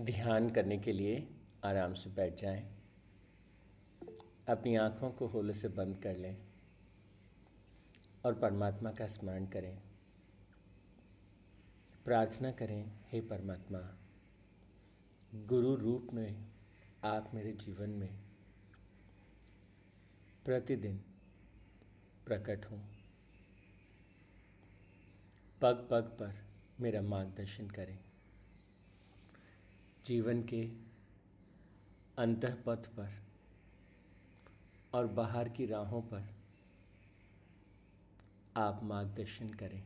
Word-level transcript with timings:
ध्यान 0.00 0.50
करने 0.50 0.78
के 0.78 0.92
लिए 0.92 1.28
आराम 1.64 1.94
से 1.94 2.10
बैठ 2.10 2.34
जाएँ। 2.34 2.78
अपनी 4.48 4.76
आँखों 4.76 5.10
को 5.10 5.26
होले 5.26 5.54
से 5.54 5.68
बंद 5.68 6.02
कर 6.02 6.16
लें 6.16 6.38
और 8.24 8.34
परमात्मा 8.34 8.92
का 8.92 9.06
स्मरण 9.06 9.46
करें। 9.46 9.82
प्रार्थना 12.04 12.52
करें, 12.52 12.92
हे 13.12 13.20
परमात्मा, 13.20 13.98
गुरु 15.34 15.74
रूप 15.74 16.08
में, 16.12 16.46
आप 17.04 17.30
मेरे 17.34 17.52
जीवन 17.52 17.90
में 17.90 18.18
प्रतिदिन 20.44 20.98
प्रकट 22.26 22.64
हों। 22.64 22.78
पग 25.60 25.88
पग 25.90 26.02
पर 26.02 26.44
मेरा 26.80 27.02
मार्गदर्शन 27.02 27.68
करें। 27.68 28.07
जीवन 30.08 30.42
के 30.42 30.68
अंत 32.18 32.64
पथ 32.66 32.86
पर 32.86 33.22
और 34.94 35.06
बाहर 35.06 35.48
की 35.48 35.66
राहों 35.66 36.02
पर 36.02 36.34
आप 38.56 38.80
मार्गदर्शन 38.82 39.50
करें। 39.50 39.82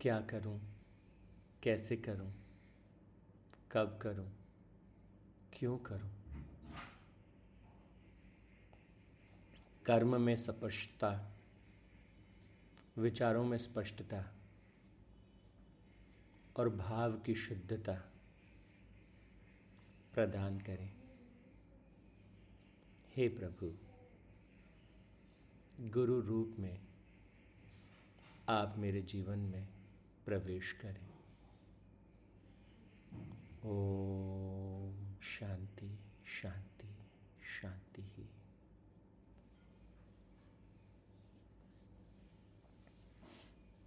क्या 0.00 0.20
करूँ, 0.20 0.60
कैसे 1.62 1.96
करूँ, 1.96 2.32
कब 3.72 3.98
करूँ, 4.02 4.28
क्यों 5.52 5.78
करूँ? 5.78 6.10
कर्म 9.86 10.20
में 10.20 10.36
स्पष्टता 10.36 11.32
विचारों 12.98 13.44
में 13.44 13.58
स्पष्टता 13.58 14.33
और 16.56 16.68
भाव 16.68 17.12
की 17.12 17.34
शुद्धता 17.34 17.94
प्रदान 20.14 20.60
करें। 20.60 20.92
हे 23.16 23.28
प्रभु, 23.28 23.72
गुरु 25.80 26.20
रूप 26.20 26.56
में 26.58 26.80
आप 28.48 28.74
मेरे 28.78 29.02
जीवन 29.02 29.38
में 29.38 29.68
प्रवेश 30.26 30.72
करें। 30.72 31.14
ओम 33.64 35.16
शांति 35.20 35.98
शांति 36.26 36.88
शांति 37.42 38.02
ही 38.02 38.28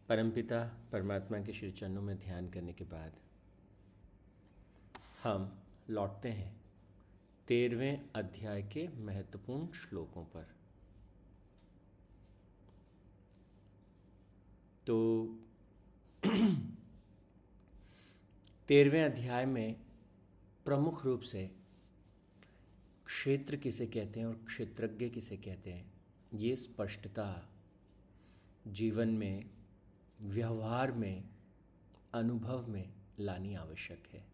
परमपिता 0.09 0.89
परमात्मा 0.91 1.37
के 1.37 1.53
श्री 1.53 1.71
चरणों 1.71 2.01
में 2.01 2.17
ध्यान 2.17 2.49
करने 2.49 2.73
के 2.73 2.83
बाद 2.83 3.13
हम 5.23 5.63
लौटते 5.89 6.29
हैं 6.29 6.61
तेरहवें 7.47 8.09
अध्याय 8.15 8.61
के 8.61 8.87
महत्वपूर्ण 8.87 9.71
श्लोकों 9.71 10.25
पर। 10.25 10.55
तो 14.87 15.25
तेरहवें 18.67 19.03
अध्याय 19.03 19.45
में 19.45 19.75
प्रमुख 20.65 21.05
रूप 21.05 21.21
से 21.21 21.51
क्षेत्र 23.05 23.55
किसे 23.55 23.87
कहते 23.87 24.19
हैं 24.19 24.27
और 24.27 24.35
क्षेत्रज्ञ 24.35 25.09
किसे 25.09 25.37
कहते 25.37 25.73
हैं, 25.73 25.93
ये 26.33 26.55
स्पष्टता 26.55 27.49
जीवन 28.67 29.07
में 29.07 29.56
व्यवहार 30.25 30.91
में, 30.91 31.29
अनुभव 32.13 32.67
में 32.67 32.93
लानी 33.19 33.55
आवश्यक 33.55 34.03
है। 34.13 34.25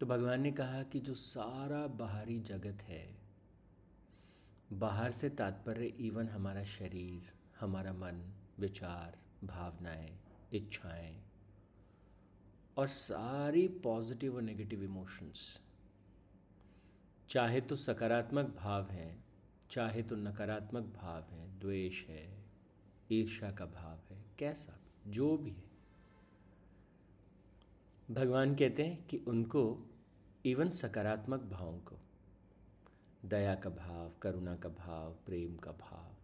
तो 0.00 0.06
भगवान 0.06 0.40
ने 0.40 0.52
कहा 0.52 0.82
कि 0.82 1.00
जो 1.00 1.14
सारा 1.14 1.86
बाहरी 1.86 2.40
जगत 2.40 2.82
है, 2.82 3.16
बाहर 4.72 5.10
से 5.10 5.28
तात्पर्य 5.28 5.86
इवन 5.86 6.28
हमारा 6.28 6.64
शरीर, 6.64 7.32
हमारा 7.60 7.92
मन, 7.92 8.32
विचार, 8.58 9.18
भावनाएँ, 9.46 10.18
इच्छाएँ, 10.52 11.22
और 12.76 12.88
सारी 12.88 13.68
पॉजिटिव 13.68 14.36
और 14.36 14.42
नेगेटिव 14.42 14.82
इमोशंस 14.82 15.60
चाहे 17.28 17.60
तो 17.60 17.76
सकारात्मक 17.76 18.46
भाव 18.46 18.90
हैं, 18.90 19.24
चाहे 19.70 20.02
तो 20.02 20.16
नकारात्मक 20.16 20.82
भाव 20.82 21.22
हैं, 21.22 21.60
द्वेष 21.60 22.06
है 22.06 22.43
ईर्षा 23.12 23.50
का 23.50 23.66
भाव 23.66 24.14
है, 24.14 24.24
कैसा, 24.38 24.80
जो 25.06 25.36
भी 25.36 25.50
है। 25.50 25.74
भगवान 28.10 28.54
कहते 28.54 28.84
हैं 28.84 29.06
कि 29.06 29.18
उनको 29.18 29.90
इवन 30.46 30.68
सकारात्मक 30.68 31.40
भावों 31.40 31.78
को, 31.78 31.96
दया 33.24 33.54
का 33.54 33.70
भाव, 33.70 34.12
करुणा 34.22 34.56
का 34.56 34.68
भाव, 34.68 35.12
प्रेम 35.26 35.56
का 35.56 35.72
भाव, 35.72 36.14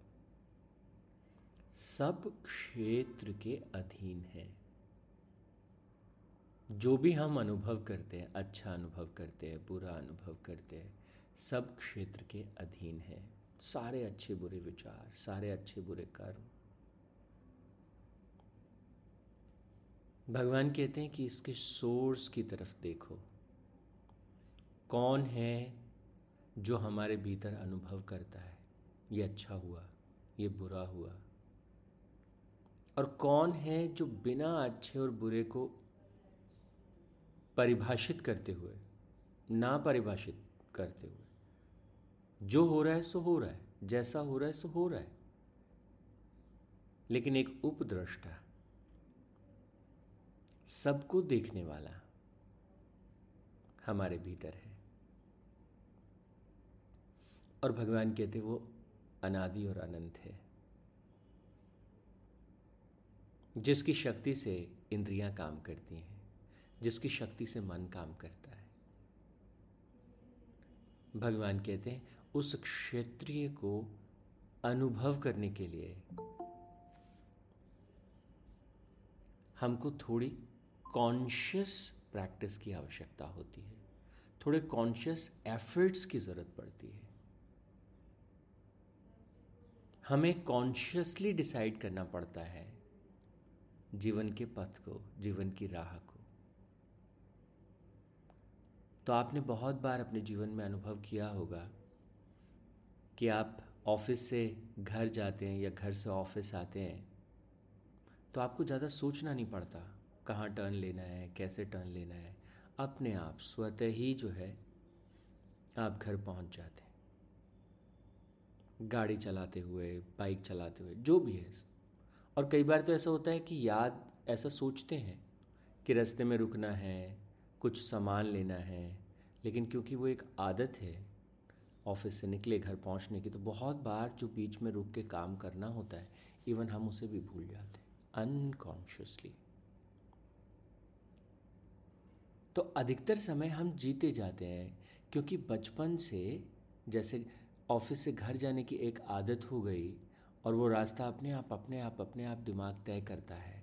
सब 1.75 2.43
क्षेत्र 2.43 3.33
के 3.33 3.63
अधीन 3.75 4.21
है। 4.21 4.49
जो 6.73 6.97
भी 6.97 7.13
हम 7.13 7.41
अनुभव 7.41 7.85
करते 7.85 8.17
हैं 8.17 8.33
अच्छा 8.33 8.75
अनुभव 8.75 9.09
करते 9.17 9.51
हैं, 9.51 9.67
बुरा 9.67 9.91
अनुभव 9.91 10.37
करते 10.45 10.77
हैं, 10.77 10.95
सब 11.37 11.77
क्षेत्र 11.77 12.23
के 12.23 12.45
अधीन 12.61 13.01
है। 13.01 13.31
सारे 13.61 14.05
अच्छे 14.05 14.35
बुरे 14.35 14.59
विचार, 14.59 15.13
सारे 15.15 15.51
अच्छे 15.51 15.81
बुरे 15.81 16.05
कर्म 16.05 16.43
भगवान 20.31 20.71
कहते 20.71 21.01
हैं 21.01 21.11
कि 21.11 21.27
इसके 21.27 21.53
सोर्स 21.53 22.29
की 22.29 22.43
तरफ़ 22.43 22.83
देखो। 22.83 23.19
कौन 24.89 25.23
है 25.23 25.75
जो 26.59 26.77
हमारे 26.77 27.17
भीतर 27.17 27.55
अनुभव 27.55 28.03
करता 28.03 28.41
है? 28.41 28.59
ये 29.13 29.23
अच्छा 29.23 29.55
हुआ, 29.55 29.87
ये 30.41 30.49
बुरा 30.49 30.81
हुआ। 30.81 31.17
और 32.99 33.07
कौन 33.07 33.53
है 33.53 33.89
जो 33.89 34.07
बिना 34.07 34.65
अच्छे 34.65 34.99
और 34.99 35.11
बुरे 35.11 35.45
को 35.45 35.67
परिभाषित 37.57 38.21
करते 38.21 38.53
हुए, 38.53 38.77
ना 39.51 39.79
परिभाषित 39.79 40.45
करते 40.75 41.07
हुए, 41.07 41.27
जो 42.43 42.65
हो 42.65 42.83
रहा 42.83 42.95
है 42.95 43.03
सो 43.03 43.21
हो 43.21 43.39
रहा 43.39 43.51
है, 43.51 43.61
जैसा 43.85 44.19
हो 44.19 44.39
रहा 44.39 44.47
है 44.47 44.53
सो 44.53 44.69
हो 44.69 44.89
रहा 44.89 45.01
है। 45.01 45.13
लेकिन 47.11 47.37
एक 47.37 47.65
उपद्रष्टा 47.65 48.31
सबको 50.71 51.23
देखने 51.23 51.65
वाला 51.65 51.91
हमारे 53.87 54.19
भीतर 54.19 54.55
है। 54.55 54.79
और 57.63 57.73
भगवान 57.73 58.13
कहते 58.13 58.39
वो 58.39 58.69
अनादि 59.23 59.67
और 59.67 59.79
अनंत 59.79 60.19
है। 60.19 60.41
जिसकी 63.57 63.95
शक्ति 63.95 64.35
से 64.35 64.73
इंद्रियाँ 64.93 65.35
काम 65.35 65.61
करती 65.61 65.95
हैं, 65.95 66.23
जिसकी 66.83 67.09
शक्ति 67.09 67.47
से 67.47 67.61
मन 67.61 67.87
काम 67.87 68.15
करता 68.15 68.51
है। 68.51 68.71
भगवान 71.17 71.61
कहते 71.61 71.91
हैं, 71.91 72.09
उस 72.35 72.55
क्षेत्रीय 72.55 73.49
को 73.49 73.99
अनुभव 74.65 75.19
करने 75.19 75.51
के 75.51 75.67
लिए 75.67 76.03
हमको 79.61 79.91
थोड़ी 79.91 80.39
कॉन्शियस 80.93 81.73
प्रैक्टिस 82.12 82.56
की 82.59 82.73
आवश्यकता 82.73 83.25
होती 83.27 83.61
है। 83.61 83.78
थोड़े 84.41 84.61
कॉन्शियस 84.61 85.31
एफर्ट्स 85.49 86.05
की 86.05 86.19
ज़रूरत 86.19 86.55
पड़ती 86.59 86.87
है। 86.87 87.09
हमें 90.05 90.43
कॉन्शियसली 90.45 91.33
डिसाइड 91.33 91.81
करना 91.81 92.05
पड़ता 92.06 92.41
है 92.41 92.67
जीवन 93.95 94.28
के 94.33 94.45
पथ 94.47 94.78
को, 94.78 95.01
जीवन 95.21 95.51
की 95.51 95.66
राह 95.66 95.97
को। 95.97 96.19
तो 99.07 99.13
आपने 99.13 99.41
बहुत 99.42 99.81
बार 99.83 100.01
अपने 100.01 100.21
जीवन 100.22 100.48
में 100.48 100.65
अनुभव 100.65 101.01
किया 101.01 101.28
होगा 101.28 101.69
कि 103.19 103.28
आप 103.28 103.57
ऑफ़िस 103.89 104.28
से 104.31 104.45
घर 104.78 105.09
जाते 105.10 105.47
हैं 105.47 105.59
या 105.60 105.71
घर 105.71 105.92
से 105.92 106.10
ऑफ़िस 106.10 106.54
आते 106.54 106.81
हैं 106.81 107.09
तो 108.34 108.41
आपको 108.41 108.65
ज़्यादा 108.65 108.89
सोचना 108.89 109.33
नहीं 109.34 109.47
पड़ता। 109.47 109.78
कहाँ 110.30 110.54
टर्न 110.54 110.72
लेना 110.72 111.03
है, 111.03 111.28
कैसे 111.36 111.65
टर्न 111.65 111.88
लेना 111.88 112.15
है, 112.15 112.36
अपने 112.78 113.15
आप 113.15 113.38
स्वतः 113.41 113.86
ही 113.86 114.15
जो 114.15 114.28
है, 114.28 114.59
आप 115.78 115.98
घर 116.03 116.16
पहुँच 116.16 116.56
जाते 116.56 116.82
हैं। 116.82 116.91
गाड़ी 118.91 119.16
चलाते 119.16 119.60
हुए, 119.60 120.03
बाइक 120.18 120.42
चलाते 120.42 120.84
हुए, 120.84 120.94
जो 120.94 121.21
भी 121.21 121.32
है। 121.32 121.50
और 122.36 122.48
कई 122.48 122.62
बार 122.62 122.80
तो 122.80 122.92
ऐसा 122.92 123.10
होता 123.10 123.30
है 123.30 123.41
कि 123.41 123.68
याद 123.68 124.12
ऐसा 124.28 124.48
सोचते 124.48 124.94
हैं 124.94 125.24
कि 125.86 125.92
रास्ते 125.92 126.24
में 126.24 126.36
रुकना 126.36 126.71
है, 126.71 127.18
कुछ 127.60 127.91
सामान 127.91 128.27
लेना 128.27 128.54
है, 128.54 128.98
लेकिन 129.44 129.66
क्योंकि 129.66 129.94
वो 129.97 130.06
एक 130.06 130.22
आदत 130.38 130.72
है, 130.80 131.06
ऑफ़िस 131.86 132.21
से 132.21 132.27
निकले, 132.27 132.59
घर 132.59 132.77
पहुँचने 132.77 133.21
की 133.21 133.30
तो 133.30 133.38
बहुत 133.38 133.77
बार 133.77 134.16
जो 134.18 134.28
बीच 134.28 134.62
में 134.62 134.72
रुक 134.72 134.92
के 134.92 135.03
काम 135.03 135.36
करना 135.36 135.66
होता 135.66 135.97
है, 135.97 136.09
इवन 136.47 136.68
हम 136.68 136.88
उसे 136.88 137.06
भी 137.06 137.21
भूल 137.21 137.47
जाते 137.47 137.78
हैं 137.78 137.88
अनकॉन्शियसली 138.15 139.34
तो 142.57 142.63
अधिकतर 142.63 143.17
समय 143.17 143.49
हम 143.49 143.73
जीते 143.73 144.11
जाते 144.13 144.47
हैं, 144.47 144.79
क्योंकि 145.13 145.37
बचपन 145.37 145.97
से, 145.97 146.43
जैसे 146.89 147.25
ऑफ़िस 147.71 148.01
से 148.01 148.13
घर 148.13 148.37
जाने 148.37 148.63
की 148.63 148.77
एक 148.77 149.01
आदत 149.01 149.45
हो 149.51 149.61
गई 149.63 149.95
और 150.45 150.55
वो 150.55 150.69
रास्ता 150.69 151.05
अपने 151.05 151.33
आप 151.33 151.53
अपने 151.53 151.81
आप 151.81 152.01
अपने 152.01 152.25
आप 152.25 152.39
दिमाग 152.39 152.83
तय 152.87 153.01
करता 153.01 153.35
है। 153.35 153.63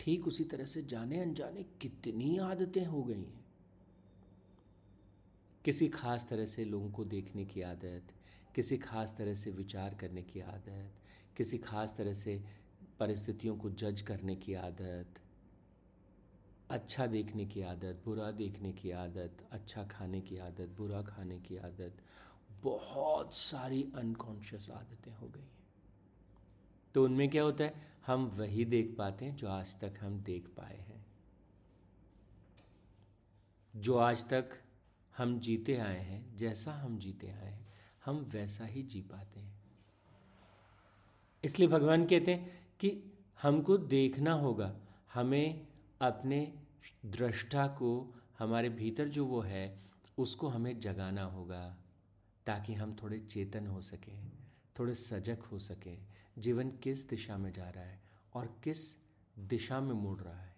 ठीक 0.00 0.26
उसी 0.26 0.44
तरह 0.44 0.64
से 0.64 0.82
जाने 0.82 1.20
अनजाने 1.20 1.62
कितनी 1.80 2.36
आदतें 2.38 2.84
हो 2.86 3.02
गई 3.02 3.14
हैं। 3.14 3.44
किसी 5.64 5.88
खास 5.88 6.26
तरह 6.28 6.46
से 6.46 6.64
लोगों 6.64 6.90
को 6.90 7.04
देखने 7.04 7.44
की 7.44 7.62
आदत, 7.62 8.12
किसी 8.54 8.76
खास 8.76 9.14
तरह 9.18 9.34
से 9.34 9.50
विचार 9.50 9.94
करने 9.94 10.22
की 10.22 10.40
आदत, 10.40 10.92
किसी 11.36 11.58
खास 11.58 11.96
तरह 11.96 12.12
से 12.14 12.42
परिस्थितियों 12.98 13.56
को 13.56 13.70
जज 13.70 14.02
करने 14.02 14.36
की 14.36 14.54
आदत 14.54 15.20
अच्छा 16.70 17.06
देखने 17.06 17.46
की 17.46 17.62
आदत, 17.62 18.02
बुरा 18.04 18.30
देखने 18.30 18.72
की 18.72 18.90
आदत 18.90 19.48
अच्छा 19.52 19.84
खाने 19.84 20.20
की 20.20 20.38
आदत, 20.38 20.68
बुरा 20.76 21.02
खाने 21.02 21.38
की 21.38 21.56
आदत, 21.56 21.96
बहुत 22.62 23.34
सारी 23.34 23.92
अनकॉन्शियस 23.96 24.70
आदतें 24.70 25.12
हो 25.12 25.28
गई 25.28 25.40
हैं। 25.40 25.68
तो 26.94 27.04
उनमें 27.04 27.30
क्या 27.30 27.42
होता 27.42 27.64
है? 27.64 27.96
हम 28.06 28.24
वही 28.24 28.64
देख 28.64 28.94
पाते 28.98 29.24
हैं 29.24 29.36
जो 29.36 29.48
आज 29.48 29.80
तक 29.80 29.94
हम 30.00 30.20
देख 30.20 30.48
पाए 30.48 30.76
हैं। 30.76 31.06
जो 33.76 33.96
आज 33.96 34.28
तक 34.28 34.50
हम 35.16 35.40
जीते 35.40 35.76
आए 35.76 36.00
हैं, 36.00 36.36
जैसा 36.36 36.72
हम 36.72 36.98
जीते 36.98 37.26
आए 37.26 37.52
हैं, 37.52 37.74
हम 38.04 38.16
वैसा 38.16 38.64
ही 38.64 38.82
जी 38.82 39.02
पाते 39.02 39.40
हैं। 39.40 39.62
इसलिए 41.44 41.68
भगवान 41.68 42.06
कहते 42.06 42.34
हैं 42.34 42.68
कि 42.80 43.12
हमको 43.42 43.76
देखना 43.76 44.32
होगा, 44.32 44.76
हमें 45.14 45.66
अपने 46.00 46.54
दृष्टा 47.06 47.66
को, 47.66 48.14
हमारे 48.38 48.68
भीतर 48.68 49.08
जो 49.08 49.26
वो 49.26 49.40
है, 49.40 49.80
उसको 50.18 50.48
हमें 50.48 50.80
जगाना 50.80 51.24
होगा, 51.24 51.76
ताकि 52.46 52.74
हम 52.74 52.96
थोड़े 53.02 53.18
चेतन 53.18 53.66
हो 53.66 53.80
सकें, 53.82 54.32
थोड़े 54.78 54.94
सजग 54.94 55.38
हो 55.52 55.58
सकें, 55.58 55.98
जीवन 56.38 56.70
किस 56.70 57.08
दिशा 57.08 57.36
में 57.38 57.52
जा 57.52 57.70
रहा 57.70 57.84
है 57.84 58.02
और 58.34 58.60
किस 58.64 58.96
दिशा 59.38 59.80
में 59.80 59.94
मुड़ 59.94 60.18
रहा 60.20 60.40
है। 60.40 60.56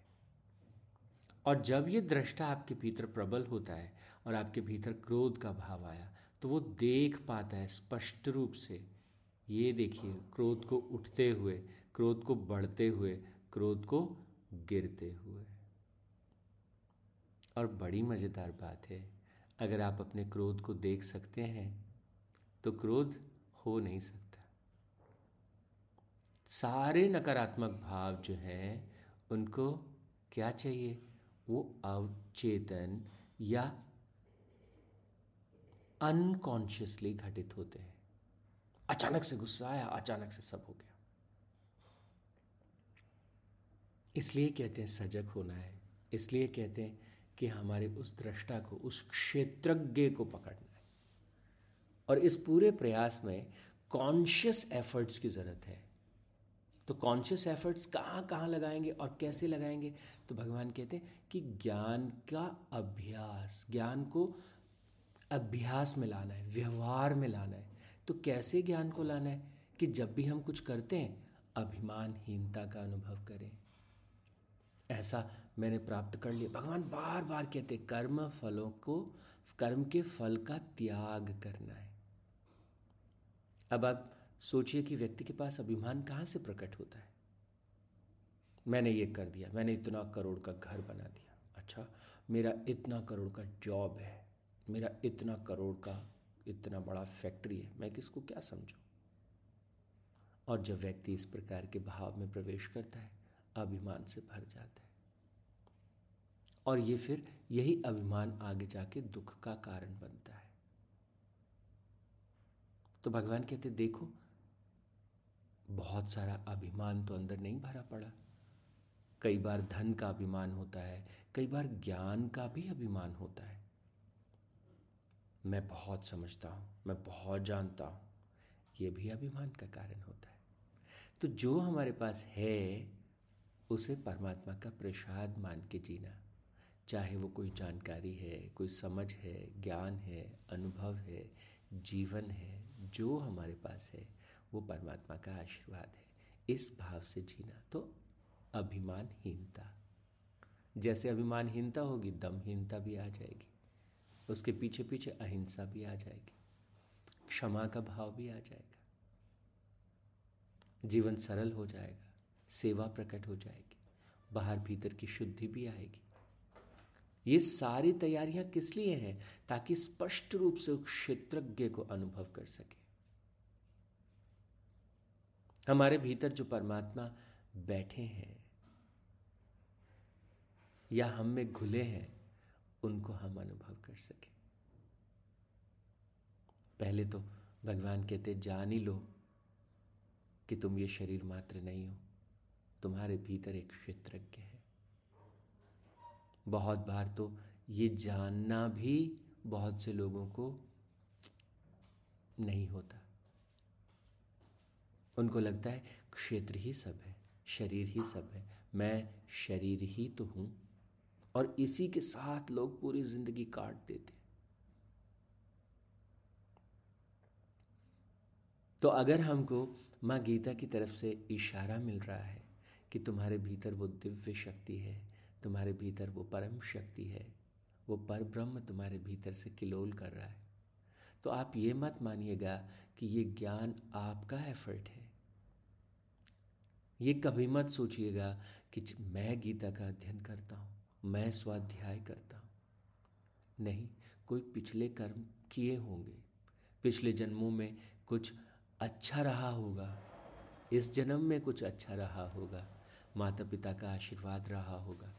और 1.45 1.61
जब 1.61 1.85
ये 1.89 2.01
दृष्टा 2.01 2.47
आपके 2.47 2.75
भीतर 2.75 3.05
प्रबल 3.05 3.45
होता 3.45 3.73
है 3.73 3.93
और 4.27 4.35
आपके 4.35 4.61
भीतर 4.61 4.93
क्रोध 4.93 5.37
का 5.37 5.51
भाव 5.51 5.85
आया 5.85 6.11
तो 6.41 6.49
वो 6.49 6.59
देख 6.59 7.21
पाता 7.21 7.57
है 7.57 7.67
स्पष्ट 7.67 8.27
रूप 8.27 8.51
से। 8.51 8.85
ये 9.49 9.71
देखिए, 9.73 10.13
क्रोध 10.33 10.65
को 10.65 10.77
उठते 10.77 11.29
हुए, 11.29 11.53
क्रोध 11.95 12.23
को 12.23 12.35
बढ़ते 12.35 12.87
हुए, 12.87 13.15
क्रोध 13.53 13.85
को 13.85 14.17
गिरते 14.51 15.09
हुए। 15.11 15.45
और 17.57 17.67
बड़ी 17.67 18.01
मज़ेदार 18.01 18.51
बात 18.51 18.89
है, 18.89 19.03
अगर 19.59 19.81
आप 19.81 20.01
अपने 20.01 20.25
क्रोध 20.25 20.61
को 20.61 20.73
देख 20.73 21.03
सकते 21.03 21.41
हैं 21.41 21.85
तो 22.63 22.71
क्रोध 22.71 23.19
हो 23.65 23.79
नहीं 23.79 23.99
सकता। 23.99 24.45
सारे 26.47 27.07
नकारात्मक 27.09 27.71
भाव 27.71 28.15
जो 28.15 28.35
हैं, 28.35 28.91
उनको 29.31 29.71
क्या 30.31 30.51
चाहिए? 30.51 31.01
वो 31.49 31.61
अवचेतन 31.85 33.01
या 33.41 33.63
अनकॉन्शियसली 36.01 37.13
घटित 37.13 37.55
होते 37.57 37.79
हैं। 37.79 37.93
अचानक 38.89 39.23
से 39.23 39.37
गुस्सा 39.37 39.69
आया, 39.69 39.85
अचानक 39.85 40.31
से 40.31 40.41
सब 40.41 40.65
हो 40.67 40.73
गया। 40.73 40.88
इसलिए 44.15 44.49
कहते 44.49 44.81
हैं 44.81 44.89
सजग 44.89 45.25
होना 45.25 45.53
है। 45.53 45.81
इसलिए 46.13 46.47
कहते 46.47 46.81
हैं 46.81 46.99
कि 47.37 47.47
हमारे 47.47 47.87
उस 47.87 48.17
दृष्टा 48.17 48.59
को, 48.59 48.75
उस 48.75 49.01
क्षेत्रज्ञ 49.01 50.09
को 50.09 50.25
पकड़ना 50.25 50.75
है। 50.75 50.83
और 52.09 52.19
इस 52.19 52.37
पूरे 52.37 52.71
प्रयास 52.71 53.21
में 53.23 53.47
कॉन्शियस 53.89 54.69
एफर्ट्स 54.71 55.19
की 55.19 55.29
ज़रूरत 55.29 55.61
है। 55.65 55.83
तो 56.87 56.93
कॉन्शियस 56.93 57.47
एफर्ट्स 57.47 57.85
कहाँ 57.85 58.25
कहाँ 58.25 58.47
लगाएँगे 58.47 58.89
और 58.89 59.17
कैसे 59.19 59.47
लगाएँगे? 59.47 59.93
तो 60.29 60.35
भगवान 60.35 60.71
कहते 60.71 60.97
हैं 60.97 61.21
कि 61.31 61.39
ज्ञान 61.41 62.09
का 62.09 62.67
अभ्यास, 62.71 63.67
ज्ञान 63.69 64.05
को 64.05 64.35
अभ्यास 65.31 65.97
में 65.97 66.07
लाना 66.07 66.33
है, 66.33 66.49
व्यवहार 66.49 67.15
में 67.15 67.27
लाना 67.27 67.57
है। 67.57 67.69
तो 68.07 68.13
कैसे 68.13 68.61
ज्ञान 68.61 68.89
को 68.89 69.03
लाना 69.03 69.29
है? 69.29 69.59
कि 69.79 69.87
जब 69.87 70.13
भी 70.13 70.23
हम 70.23 70.41
कुछ 70.41 70.59
करते 70.59 70.97
हैं, 70.97 71.27
अभिमानहीनता 71.55 72.65
का 72.65 72.79
अनुभव 72.79 73.25
करें। 73.25 73.51
ऐसा 74.89 75.31
मैंने 75.59 75.77
प्राप्त 75.77 76.19
कर 76.19 76.31
लिया। 76.33 76.49
भगवान 76.49 76.83
बार 76.83 77.23
बार 77.23 77.45
कहते 77.45 77.77
कर्म 77.77 78.29
फलों 78.29 78.71
को, 78.71 79.15
कर्म 79.59 79.83
के 79.85 80.01
फल 80.01 80.37
का 80.37 80.57
त्याग 80.57 81.39
करना 81.43 81.73
है। 81.73 81.89
अब 83.71 83.85
आप 83.85 84.17
सोचिए 84.39 84.83
कि 84.83 84.95
व्यक्ति 84.95 85.23
के 85.23 85.33
पास 85.33 85.59
अभिमान 85.59 86.01
कहाँ 86.03 86.25
से 86.25 86.39
प्रकट 86.39 86.79
होता 86.79 86.99
है? 86.99 87.09
मैंने 88.67 88.91
ये 88.91 89.05
कर 89.05 89.25
दिया, 89.25 89.51
मैंने 89.53 89.73
इतना 89.73 90.03
करोड़ 90.03 90.39
का 90.39 90.51
घर 90.51 90.81
बना 90.81 91.03
दिया। 91.03 91.37
अच्छा 91.57 91.87
मेरा 92.29 92.53
इतना 92.67 93.01
करोड़ 93.01 93.29
का 93.29 93.43
जॉब 93.43 93.97
है, 93.97 94.27
मेरा 94.69 94.89
इतना 95.05 95.35
करोड़ 95.35 95.75
का 95.75 96.13
इतना 96.47 96.79
बड़ा 96.79 97.03
फैक्ट्री 97.03 97.59
है, 97.59 97.79
मैं 97.79 97.93
किसको 97.93 98.21
क्या 98.21 98.39
समझूं? 98.39 98.79
और 100.47 100.61
जब 100.61 100.79
व्यक्ति 100.79 101.13
इस 101.13 101.25
प्रकार 101.25 101.65
के 101.65 101.79
भाव 101.79 102.17
में 102.17 102.31
प्रवेश 102.31 102.67
करता 102.67 102.99
है 102.99 103.18
अभिमान 103.55 104.05
से 104.05 104.21
भर 104.21 104.43
जाता 104.43 104.81
है। 104.81 104.87
और 106.65 106.79
ये 106.79 106.97
फिर 106.97 107.27
यही 107.51 107.81
अभिमान 107.85 108.39
आगे 108.41 108.67
जाके 108.67 109.01
दुख 109.01 109.39
का 109.39 109.53
कारण 109.55 109.99
बनता 109.99 110.33
है। 110.33 110.49
तो 113.03 113.11
भगवान 113.11 113.43
कहते, 113.43 113.69
देखो, 113.69 114.09
बहुत 115.69 116.11
सारा 116.11 116.33
अभिमान 116.47 117.05
तो 117.05 117.15
अंदर 117.15 117.37
नहीं 117.37 117.61
भरा 117.61 117.81
पड़ा। 117.81 118.11
कई 119.21 119.37
बार 119.37 119.61
धन 119.61 119.93
का 119.93 120.09
अभिमान 120.09 120.51
होता 120.51 120.79
है, 120.79 121.07
कई 121.35 121.47
बार 121.47 121.67
ज्ञान 121.67 122.27
का 122.27 122.47
भी 122.47 122.67
अभिमान 122.69 123.15
होता 123.15 123.43
है। 123.43 123.59
मैं 125.45 125.67
बहुत 125.67 126.07
समझता 126.07 126.49
हूँ, 126.49 126.69
मैं 126.87 127.03
बहुत 127.03 127.41
जानता 127.41 127.85
हूँ, 127.85 128.01
ये 128.81 128.91
भी 128.91 129.09
अभिमान 129.09 129.49
का 129.49 129.67
कारण 129.67 130.01
होता 130.01 130.29
है। 130.29 130.37
तो 131.21 131.27
जो 131.27 131.59
हमारे 131.59 131.91
पास 131.91 132.25
है 132.25 132.98
उसे 133.69 133.95
परमात्मा 133.95 134.53
का 134.53 134.69
प्रसाद 134.69 135.37
मान 135.37 135.67
के 135.67 135.79
जीना। 135.79 136.19
चाहे 136.87 137.15
वो 137.15 137.27
कोई 137.27 137.51
जानकारी 137.51 138.15
है, 138.15 138.49
कोई 138.49 138.67
समझ 138.67 139.13
है, 139.13 139.61
ज्ञान 139.61 139.93
है, 139.93 140.39
अनुभव 140.49 140.95
है, 140.95 141.31
जीवन 141.73 142.31
है, 142.31 142.69
जो 142.89 143.17
हमारे 143.17 143.53
पास 143.53 143.91
है, 143.95 144.07
वो 144.53 144.61
परमात्मा 144.61 145.17
का 145.17 145.35
आशीर्वाद 145.35 145.91
है। 145.95 146.05
इस 146.49 146.77
भाव 146.79 147.03
से 147.03 147.21
जीना 147.21 147.61
तो 147.71 147.95
अभिमानहीनता। 148.53 149.75
जैसे 150.77 151.09
अभिमानहीनता 151.09 151.81
होगी, 151.81 152.11
दमहीनता 152.11 152.79
भी 152.79 152.95
आ 152.95 153.07
जाएगी। 153.07 153.47
उसके 154.29 154.51
पीछे 154.51 154.83
पीछे 154.83 155.11
अहिंसा 155.11 155.65
भी 155.65 155.83
आ 155.83 155.95
जाएगी। 155.95 156.33
क्षमा 157.27 157.67
का 157.67 157.81
भाव 157.81 158.15
भी 158.15 158.29
आ 158.29 158.39
जाएगा। 158.39 158.75
जीवन 160.85 161.15
सरल 161.15 161.51
हो 161.51 161.65
जाएगा, 161.65 162.13
सेवा 162.49 162.87
प्रकट 162.87 163.27
हो 163.27 163.35
जाएगी। 163.35 163.68
बाहर 164.33 164.59
भीतर 164.59 164.93
की 164.93 165.07
शुद्धि 165.07 165.47
भी 165.47 165.65
आएगी। 165.65 166.01
ये 167.27 167.39
सारी 167.39 167.93
तैयारियाँ 167.93 168.45
किस 168.45 168.77
लिए 168.77 168.95
हैं? 168.95 169.23
ताकि 169.49 169.75
स्पष्ट 169.75 170.35
रूप 170.35 170.55
से 170.55 170.71
उस 170.71 170.83
क्षेत्रज्ञ 170.83 171.69
को 171.69 171.81
अनुभव 171.81 172.23
कर 172.35 172.45
सके। 172.45 172.79
हमारे 175.71 175.97
भीतर 175.97 176.29
जो 176.29 176.43
परमात्मा 176.43 177.15
बैठे 177.55 178.01
हैं 178.01 178.45
या 180.91 181.07
हम 181.07 181.27
में 181.27 181.53
घुले 181.53 181.83
हैं, 181.83 182.21
उनको 182.83 183.13
हम 183.13 183.41
अनुभव 183.41 183.75
कर 183.85 183.95
सके। 183.95 184.27
पहले 186.79 187.05
तो 187.05 187.19
भगवान 187.65 188.05
कहते, 188.05 188.35
जान 188.35 188.71
ही 188.71 188.79
लो 188.79 189.07
कि 190.49 190.55
तुम 190.55 190.79
ये 190.79 190.87
शरीर 190.87 191.23
मात्र 191.23 191.61
नहीं 191.61 191.87
हो। 191.87 191.95
तुम्हारे 192.83 193.17
भीतर 193.17 193.55
एक 193.55 193.69
क्षेत्रज्ञ 193.69 194.41
है। 194.41 194.57
बहुत 196.45 196.79
बार 196.79 197.07
तो 197.17 197.31
ये 197.69 197.87
जानना 197.97 198.67
भी 198.67 198.95
बहुत 199.47 199.81
से 199.81 199.93
लोगों 199.93 200.25
को 200.29 200.49
नहीं 202.39 202.67
होता। 202.67 203.01
उनको 205.13 205.39
लगता 205.39 205.69
है 205.69 205.83
क्षेत्र 206.13 206.55
ही 206.55 206.73
सब 206.73 206.99
है, 207.05 207.15
शरीर 207.47 207.87
ही 207.87 208.03
सब 208.03 208.29
है, 208.33 208.43
मैं 208.75 209.09
शरीर 209.37 209.83
ही 209.87 210.07
तो 210.09 210.25
हूँ। 210.25 210.51
और 211.35 211.55
इसी 211.59 211.87
के 211.87 212.01
साथ 212.01 212.51
लोग 212.51 212.79
पूरी 212.81 213.03
ज़िंदगी 213.03 213.45
काट 213.45 213.75
देते 213.87 214.13
तो 218.81 218.89
अगर 218.89 219.21
हमको 219.21 219.67
माँ 220.03 220.19
गीता 220.23 220.53
की 220.53 220.67
तरफ़ 220.67 220.91
से 220.91 221.09
इशारा 221.31 221.77
मिल 221.79 221.99
रहा 221.99 222.17
है 222.17 222.38
कि 222.91 222.99
तुम्हारे 222.99 223.37
भीतर 223.37 223.73
वो 223.73 223.87
दिव्य 223.87 224.33
शक्ति 224.33 224.77
है, 224.77 224.95
तुम्हारे 225.43 225.73
भीतर 225.73 226.09
वो 226.09 226.23
परम 226.23 226.59
शक्ति 226.59 227.03
है, 227.03 227.25
वो 227.87 227.97
पर 227.97 228.23
ब्रह्म 228.23 228.59
तुम्हारे 228.59 228.97
भीतर 228.97 229.33
से 229.33 229.49
किलोल 229.49 229.93
कर 229.93 230.11
रहा 230.11 230.25
है। 230.25 230.37
तो 231.23 231.29
आप 231.29 231.53
ये 231.55 231.73
मत 231.73 231.97
मानिएगा 232.01 232.55
कि 232.99 233.07
ये 233.07 233.23
ज्ञान 233.23 233.75
आपका 233.95 234.43
एफर्ट 234.45 234.89
है। 234.89 235.07
ये 236.99 237.13
कभी 237.13 237.47
मत 237.47 237.69
सोचिएगा 237.69 238.31
कि 238.73 238.83
मैं 238.99 239.39
गीता 239.39 239.69
का 239.71 239.87
अध्ययन 239.87 240.21
करता 240.21 240.55
हूँ, 240.55 240.69
मैं 241.05 241.29
स्वाध्याय 241.31 241.99
करता 241.99 242.37
हूँ। 242.37 242.49
नहीं, 243.59 243.87
कोई 244.27 244.39
पिछले 244.53 244.89
कर्म 244.89 245.23
किए 245.51 245.75
होंगे। 245.77 246.17
पिछले 246.83 247.13
जन्मों 247.13 247.49
में 247.51 247.77
कुछ 248.07 248.33
अच्छा 248.79 249.21
रहा 249.21 249.49
होगा, 249.49 249.97
इस 250.73 250.93
जन्म 250.93 251.23
में 251.23 251.39
कुछ 251.41 251.63
अच्छा 251.63 251.95
रहा 251.95 252.27
होगा। 252.29 252.67
माता 253.17 253.43
पिता 253.43 253.73
का 253.73 253.91
आशीर्वाद 253.91 254.49
रहा 254.49 254.77
होगा। 254.77 255.13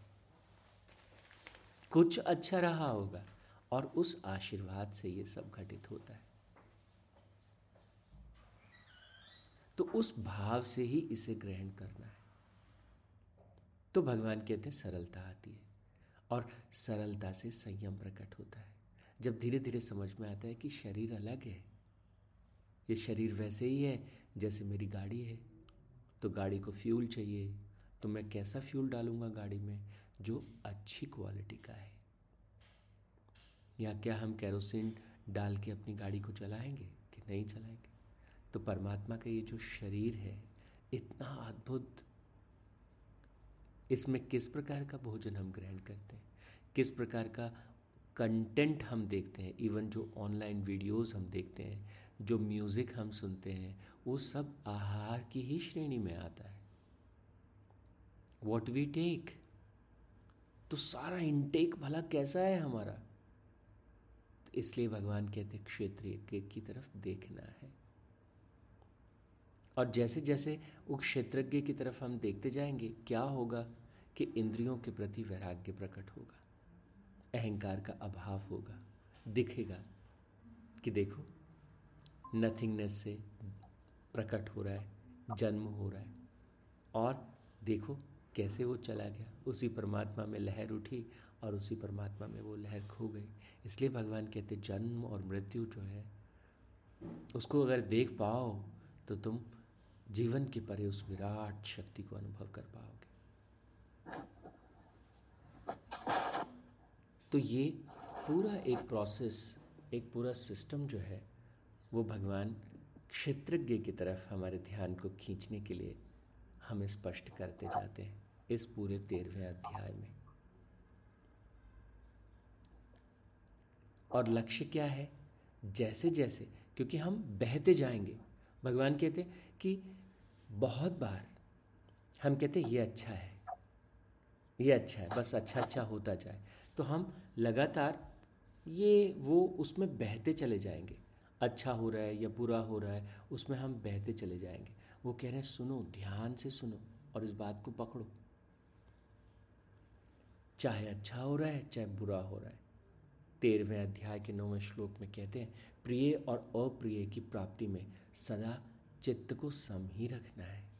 कुछ 1.91 2.19
अच्छा 2.19 2.59
रहा 2.61 2.87
होगा 2.87 3.25
और 3.73 3.87
उस 3.87 4.21
आशीर्वाद 4.25 4.93
से 4.93 5.09
ये 5.09 5.25
सब 5.25 5.51
घटित 5.51 5.91
होता 5.91 6.13
है। 6.13 6.21
तो 9.79 9.85
उस 9.85 10.19
भाव 10.19 10.63
से 10.63 10.83
ही 10.83 10.99
इसे 10.99 11.35
ग्रहण 11.35 11.71
करना 11.71 12.07
है। 12.07 12.17
तो 13.95 14.03
भगवान 14.03 14.41
कहते 14.41 14.63
हैं, 14.65 14.71
सरलता 14.71 15.21
आती 15.21 15.51
है 15.51 15.61
और 16.31 16.49
सरलता 16.73 17.33
से 17.33 17.51
संयम 17.51 17.99
प्रकट 17.99 18.39
होता 18.39 18.61
है। 18.61 18.69
जब 19.21 19.39
धीरे 19.39 19.59
धीरे 19.59 19.81
समझ 19.81 20.11
में 20.21 20.29
आता 20.29 20.49
है 20.49 20.55
कि 20.55 20.69
शरीर 20.71 21.15
अलग 21.15 21.45
है, 21.45 21.65
ये 22.91 22.97
शरीर 22.97 23.33
वैसे 23.33 23.67
ही 23.67 23.83
है 23.83 24.09
जैसे 24.37 24.65
मेरी 24.65 24.87
गाड़ी 24.87 25.23
है 25.23 25.39
तो 26.23 26.31
गाड़ी 26.31 26.59
को 26.59 26.73
फ्यूल 26.73 27.07
चाहिए 27.07 27.55
तो 28.03 28.09
मैं 28.09 28.31
कैसा 28.31 28.61
फ्यूल 28.61 28.89
डालूँगा 28.89 29.29
गाड़ी 29.29 29.59
में 29.59 29.81
जो 30.21 30.47
अच्छी 30.65 31.07
क्वालिटी 31.07 31.57
का 31.57 31.73
है? 31.73 31.93
या 33.81 33.93
क्या 33.93 34.17
हम 34.17 34.35
कैरोसिन 34.35 34.97
डाल 35.29 35.57
के 35.57 35.71
अपनी 35.71 35.95
गाड़ी 35.95 36.21
को 36.21 36.33
चलाएँगे 36.33 36.85
कि 36.85 37.23
नहीं 37.29 37.45
चलाएँगे? 37.45 37.91
तो 38.53 38.61
परमात्मा 38.61 39.17
का 39.17 39.31
ये 39.31 39.41
जो 39.41 39.59
शरीर 39.59 40.15
है, 40.15 40.45
इतना 40.93 41.27
अद्भुत। 41.27 41.97
इसमें 43.91 44.27
किस 44.27 44.49
प्रकार 44.49 44.85
का 44.85 44.99
भोजन 44.99 45.37
हम 45.37 45.53
ग्रहण 45.53 45.79
करते 45.79 46.17
हैं? 46.17 46.23
किस 46.77 46.91
प्रकार 46.91 47.29
का 47.29 47.75
कंटेंट 48.17 48.83
हम 48.83 49.09
देखते 49.09 49.43
हैं? 49.43 49.57
इवन 49.57 49.91
जो 49.91 50.13
ऑनलाइन 50.17 50.63
वीडियोस 50.63 51.15
हम 51.15 51.27
देखते 51.27 51.63
हैं, 51.63 51.91
जो 52.23 52.39
म्यूज़िक 52.39 52.99
हम 52.99 53.11
सुनते 53.11 53.53
हैं, 53.53 53.89
वो 54.07 54.19
सब 54.19 54.55
आहार 54.67 55.29
की 55.33 55.43
ही 55.43 55.59
श्रेणी 55.59 55.99
में 55.99 56.17
आता 56.17 56.49
है। 56.49 56.60
वॉट 58.45 58.69
वी 58.69 58.87
टेक 58.87 59.41
तो 60.71 60.77
सारा 60.77 61.19
इनटेक 61.19 61.75
भला 61.75 62.01
कैसा 62.01 62.41
है 62.41 62.59
हमारा? 62.61 62.93
तो 64.47 64.53
इसलिए 64.55 64.89
भगवान 64.89 65.29
कहते 65.29 65.59
क्षेत्रीय 65.59 66.41
की 66.41 66.61
तरफ़ 66.61 66.99
देखना 66.99 67.43
है। 67.43 67.73
और 69.79 69.91
जैसे 69.91 70.21
जैसे 70.21 70.61
वो 70.89 70.97
क्षेत्रज्ञ 70.97 71.61
की 71.61 71.73
तरफ़ 71.73 72.05
हम 72.05 72.19
देखते 72.19 72.51
जाएँगे, 72.51 72.89
क्या 72.89 73.21
होगा 73.21 73.63
कि 74.17 74.25
इंद्रियों 74.25 74.79
के 74.79 74.91
प्रति 74.91 75.23
वैराग्य 75.23 75.73
प्रकट 75.73 76.11
होगा, 76.11 76.41
अहंकार 77.35 77.81
का 77.81 77.93
अभाव 77.93 78.39
होगा, 78.41 78.81
दिखेगा 79.29 79.83
कि 80.85 80.91
देखो 80.91 81.23
नथिंगनेस 82.35 82.93
से 82.93 83.19
प्रकट 84.13 84.49
हो 84.49 84.63
रहा 84.63 84.75
है, 84.75 84.91
जन्म 85.37 85.63
हो 85.63 85.89
रहा 85.89 86.01
है। 86.01 86.15
और 86.95 87.39
देखो 87.65 87.99
कैसे 88.37 88.65
वो 88.65 88.77
चला 88.77 89.05
गया? 89.05 89.27
उसी 89.47 89.69
परमात्मा 89.69 90.25
में 90.27 90.39
लहर 90.39 90.71
उठी 90.71 91.05
और 91.43 91.55
उसी 91.55 91.75
परमात्मा 91.75 92.27
में 92.27 92.41
वो 92.41 92.57
लहर 92.57 92.87
खो 92.87 93.09
गई। 93.09 93.29
इसलिए 93.67 93.91
भगवान 93.91 94.27
कहते, 94.27 94.57
जन्म 94.57 95.05
और 95.05 95.23
मृत्यु 95.23 95.65
जो 95.67 95.81
है, 95.81 96.05
उसको 97.37 97.63
अगर 97.63 97.81
देख 97.81 98.11
पाओ 98.19 98.63
तो 99.09 99.17
तुम 99.17 99.41
जीवन 100.11 100.45
के 100.45 100.61
परे 100.61 100.87
उस 100.87 101.05
विराट 101.09 101.65
शक्ति 101.65 102.03
को 102.03 102.17
अनुभव 102.17 102.49
कर 102.55 102.63
पाओगे। 102.75 103.09
तो 107.33 107.39
ये 107.39 107.65
पूरा 108.27 108.55
एक 108.57 108.79
प्रोसेस 108.79 109.57
एक 109.95 110.11
पूरा 110.13 110.33
सिस्टम 110.33 110.87
जो 110.87 110.99
है, 110.99 111.23
वो 111.93 112.05
भगवान 112.05 112.55
क्षेत्रज्ञ 113.11 113.79
की 113.79 113.93
तरफ़ 113.93 114.33
हमारे 114.35 114.59
ध्यान 114.59 114.95
को 114.95 115.09
खींचने 115.11 115.61
के 115.61 115.75
लिए 115.75 115.95
हमें 116.71 116.87
स्पष्ट 116.87 117.37
करते 117.37 117.67
जाते 117.67 118.03
हैं 118.03 118.23
इस 118.51 118.67
पूरे 118.67 118.99
तेरहवें 118.99 119.47
अध्याय 119.47 119.93
में। 119.93 120.09
और 124.11 124.29
लक्ष्य 124.29 124.65
क्या 124.65 124.85
है? 124.85 125.11
जैसे 125.63 126.11
जैसे 126.11 126.49
क्योंकि 126.77 126.97
हम 126.97 127.17
बहते 127.41 127.75
जाएँगे। 127.75 128.17
भगवान 128.65 128.95
कहते 128.95 129.23
कि 129.61 129.75
बहुत 130.51 130.99
बार 130.99 131.27
हम 132.23 132.37
कहते 132.37 132.61
ये 132.61 132.79
अच्छा 132.79 133.13
है, 133.13 133.33
ये 134.59 134.73
अच्छा 134.73 135.03
है, 135.03 135.09
बस 135.09 135.35
अच्छा 135.35 135.61
अच्छा 135.61 135.83
होता 135.83 136.15
जाए। 136.15 136.41
तो 136.77 136.83
हम 136.83 137.13
लगातार 137.39 137.99
ये, 138.67 139.15
वो 139.19 139.45
उसमें 139.59 139.89
बहते 139.99 140.33
चले 140.33 140.59
जाएँगे। 140.59 140.97
अच्छा 141.41 141.73
हो 141.73 141.91
रहा 141.91 142.03
है 142.03 142.23
या 142.23 142.29
बुरा 142.29 142.59
हो 142.59 142.79
रहा 142.79 142.93
है, 142.93 143.09
उसमें 143.31 143.57
हम 143.59 143.75
बहते 143.75 144.13
चले 144.13 144.39
जाएँगे। 144.39 144.75
वो 145.05 145.13
कह 145.13 145.29
रहे 145.29 145.37
हैं, 145.37 145.43
सुनो, 145.43 145.83
ध्यान 145.83 146.35
से 146.35 146.51
सुनो 146.51 146.81
और 147.17 147.25
इस 147.25 147.31
बात 147.31 147.63
को 147.65 147.71
पकड़ो। 147.71 148.09
चाहे 150.59 150.89
अच्छा 150.89 151.23
हो 151.23 151.37
रहा 151.37 151.49
है, 151.49 151.67
चाहे 151.67 151.87
बुरा 151.87 152.19
हो 152.19 152.39
रहा 152.39 152.51
है। 152.51 152.61
तेरहवें 153.41 153.83
अध्याय 153.83 154.21
के 154.21 154.33
नौवें 154.33 154.61
श्लोक 154.61 155.01
में 155.01 155.13
कहते 155.13 155.41
हैं, 155.41 155.55
प्रिय 155.85 156.15
और 156.15 156.39
अप्रिय 156.39 157.07
की 157.07 157.21
प्राप्ति 157.21 157.67
में 157.67 157.93
सदा 158.15 158.67
चित्त 159.03 159.35
को 159.35 159.51
सम 159.51 159.89
ही 159.93 160.07
रखना 160.07 160.45
है। 160.45 160.71